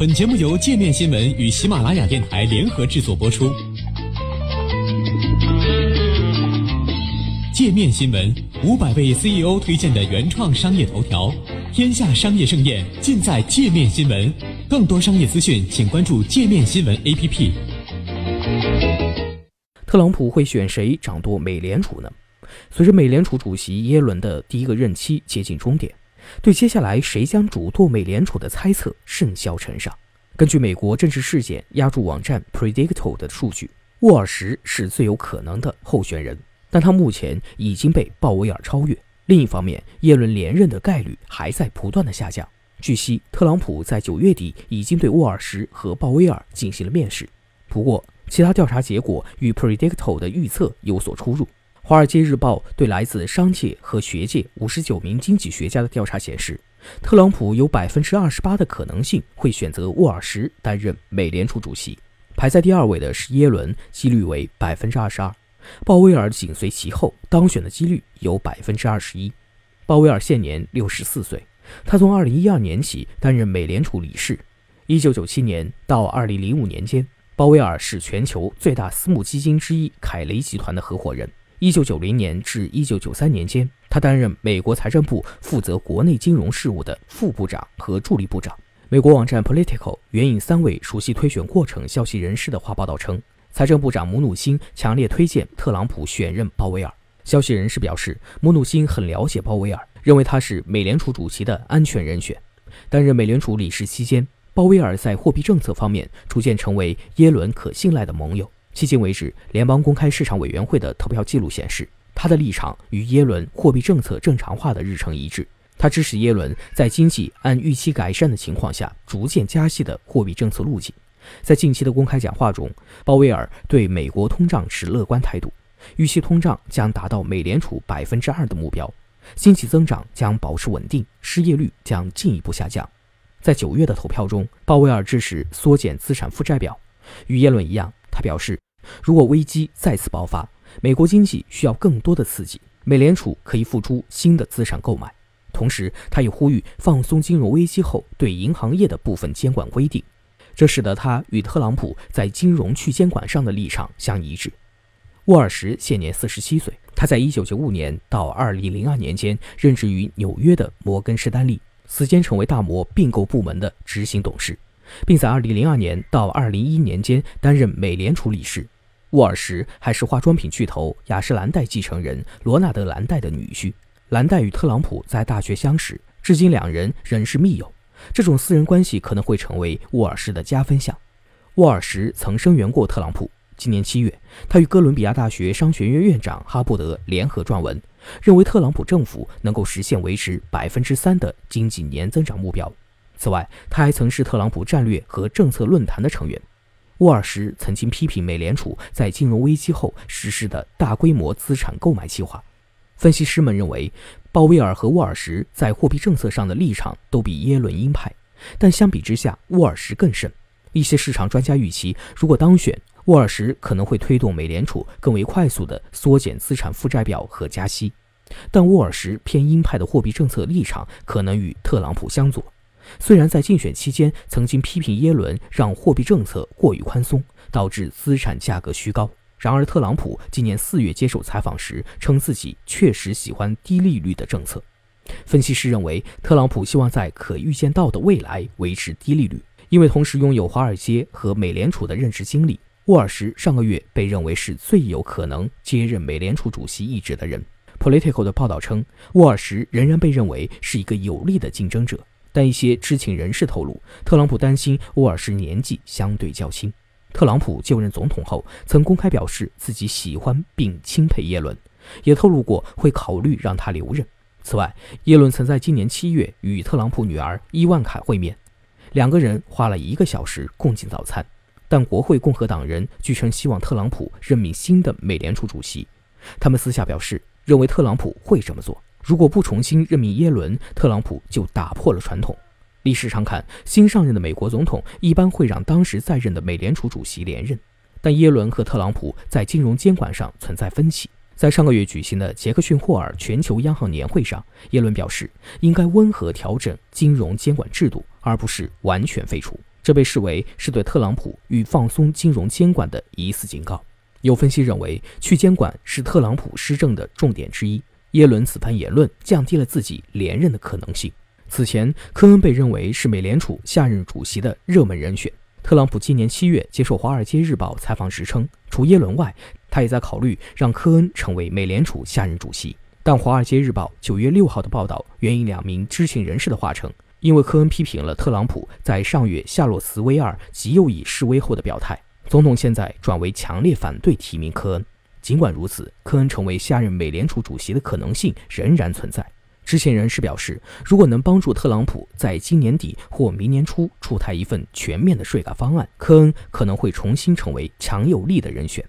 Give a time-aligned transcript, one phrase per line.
[0.00, 3.52] 本节目由界面新闻与喜马拉雅电台联合制作播出。
[7.52, 8.34] 界面新闻
[8.64, 11.30] 五百位 CEO 推荐的原创商业头条，
[11.70, 14.32] 天下商业盛宴尽在界面新闻。
[14.70, 17.50] 更多商业资讯，请关注界面新闻 APP。
[19.84, 22.10] 特朗普会选谁掌舵美联储呢？
[22.70, 25.92] 随着美联储主席耶伦的第一个任期接近终点。
[26.42, 29.92] 对接下来谁将主舵美联储的猜测甚嚣尘上。
[30.36, 36.38] 根据美国政治事件压注网站 Predicto 的数据，沃尔什是最有可能的候选人，
[36.70, 38.96] 但他目前已经被鲍威尔超越。
[39.26, 42.48] 另一方面，耶伦连任的概率还在不断的下降。
[42.80, 47.28] 据悉，特朗普在九月底已经对沃尔什和鲍威尔进行了面试。
[47.68, 51.44] 不过，其他调查结果与 Predicto 的预测有所出入。
[51.82, 56.60] 《华尔街日报》对来自商界和学界五十九名经济学家的调查显示，
[57.02, 61.98] 特朗普有百分之二十八的可能性会选择沃尔什担任美联储主席，
[62.36, 65.34] 排在第二位的是耶伦，几率为百分之二十二，
[65.84, 69.32] 鲍威尔紧随其后，当选的几率有百分之二十一。
[69.84, 71.44] 鲍威尔现年六十四岁，
[71.84, 74.38] 他从二零一二年起担任美联储理事，
[74.86, 81.28] 一九九七年到二零零五年间，鲍威尔是全球最大私募基金之一凯雷集团的合伙人。
[81.60, 88.58] 一九九零年至一九九三年间，他担任美国财政部负责国内金融事务的副部长和助理部长。
[88.88, 96.90] 美国网站 Political 援引三位熟悉推选过程消息人士的话报道称，财政部长姆努辛强烈推荐特朗普选任鲍威尔。
[97.24, 102.34] 消息人士表示，姆努辛很了解鲍威尔，认为他是美联储主席的安全人选。
[102.88, 108.50] 担任美联储理事期间，鲍威尔在货币政策方面逐渐成为耶伦可信赖的盟友。
[108.74, 115.46] 迄今为止，联邦公开市场委员会的投票记录显示，他的立场与耶伦货币政策正常化的日程一致。
[115.76, 120.94] 他支持耶伦在经济按预期改善的情况下逐渐加息的货币政策路径。
[121.42, 122.70] 在近期的公开讲话中，
[123.04, 125.52] 鲍威尔对美国通胀持乐观态度，
[125.96, 128.90] 预期通胀将达到美联储百分之二的目标，
[129.34, 132.88] 经济增长将保持稳定，失业率将进一步下降。
[133.40, 136.78] 在九月的投票中，鲍威尔支持缩减资产负债表，
[137.26, 137.92] 与耶伦一样。
[138.10, 138.60] 他表示，
[139.02, 140.48] 如果危机再次爆发，
[140.80, 145.12] 美国经济需要更多的刺激，美联储可以付出新的资产购买。
[145.52, 150.02] 同时，他也呼吁放松金融危机后对银行业的部分监管规定，
[150.54, 154.50] 这使得他与特朗普在金融去监管上的立场相一致。
[155.26, 164.58] 沃尔什现年四十七岁，他在一九九五年到二零零二年间任职于纽约的摩根士丹利，此间成为大摩并购部门的执行董事。
[165.06, 168.66] 并在2002年到2011年间担任美联储理事。
[169.10, 173.72] 沃尔什还是化妆品巨头雅诗兰黛继承人罗纳德·兰黛的女婿。
[174.10, 177.72] 兰黛与特朗普在大学相识，至今两人仍是密友。
[178.12, 180.96] 这种私人关系可能会成为沃尔什的加分项。
[181.56, 183.30] 沃尔什曾声援过特朗普。
[183.56, 184.18] 今年七月，
[184.48, 187.78] 他与哥伦比亚大学商学院院长哈布德联合撰文，
[188.22, 192.72] 认为特朗普政府能够实现维持百分之三的经济年增长目标。
[193.20, 196.40] 此外，他还曾是特朗普战略和政策论坛的成员。
[196.98, 202.42] 沃尔什曾经批评美联储在金融危机后实施的大规模资产购买计划。
[202.96, 203.92] 分析师们认为，
[204.32, 208.10] 鲍威尔和沃尔什在货币政策上的立场都比耶伦鹰派，
[208.58, 210.32] 但相比之下，沃尔什更甚。
[210.72, 217.92] 一些市场专家预期，如果当选，沃尔什可能会推动美联储更为快速地缩减资产负债表和加息。
[218.50, 222.42] 但沃尔什偏鹰派的货币政策立场可能与特朗普相左。
[222.98, 234.62] 虽然在竞选期间曾经批评耶伦让货币政策过于宽松，导致资产价格虚高，然而特朗普今年四月接受采访时称自己确实喜欢低利率的政策。
[235.26, 242.60] 分析师认为，特朗普希望在可预见到的未来维持低利率，因为同时拥有华尔街和美联储的任职经历。
[242.86, 247.44] 沃尔什上个月被认为是最有可能接任美联储主席一职的人。
[247.78, 251.98] Political 的报道称，沃尔什仍然被认为是一个有力的竞争者。
[252.32, 256.72] 但一些知情人士透露，特朗普担心沃尔什年纪相对较轻。
[257.12, 261.56] 特朗普就任总统后，曾公开表示自己喜欢并钦佩耶伦，
[262.04, 264.06] 也透露过会考虑让他留任。
[264.42, 264.74] 此外，
[265.04, 268.36] 耶伦曾在今年七月与特朗普女儿伊万卡会面，
[268.92, 271.24] 两个人花了一个小时共进早餐。
[271.68, 275.86] 但国会共和党人据称希望特朗普任命新的美联储主席，
[276.40, 278.80] 他们私下表示认为特朗普会这么做。
[279.02, 282.36] 如果不重新任命耶伦，特朗普就打破了传统。
[282.82, 287.58] 历史上看，新上任的美国总统一般会让当时在任的美联储主席连任。
[288.00, 291.08] 但耶伦和特朗普在金融监管上存在分歧。
[291.36, 295.30] 在上个月举行的杰克逊霍尔全球央行年会上，耶伦表示
[295.60, 299.58] 应该温和调整金融监管制度，而不是完全废除。
[299.82, 303.82] 这被视为是对特朗普与放松金融监管的一次警告。
[304.20, 307.82] 有分析认为，去监管是特朗普施政的重点之一。
[308.12, 311.12] 耶伦此番言论降低了自己连任的可能性。
[311.48, 315.32] 此前，科恩被认为是美联储下任主席的热门人选。
[315.62, 319.34] 特朗普今年七月接受《华尔街日报》采访时称，除耶伦外，
[319.68, 322.76] 他也在考虑让科恩成为美联储下任主席。
[323.02, 326.90] 但《华尔街日报》九月六号的报道援引两名知情人士的话称，
[327.20, 334.84] 因为科恩批评了特朗普在上月夏洛茨维尔极右翼示威后的表态，总统现在转为强烈反对提名科恩。
[335.20, 339.24] 尽管如此，科恩成为下任美联储主席的可能性仍然存在。
[339.64, 348.84] 知情人士表示，如果能帮助特朗普在今年底或明年初出台一份全面的税改方案，科恩可能会重新成为强有力的人选。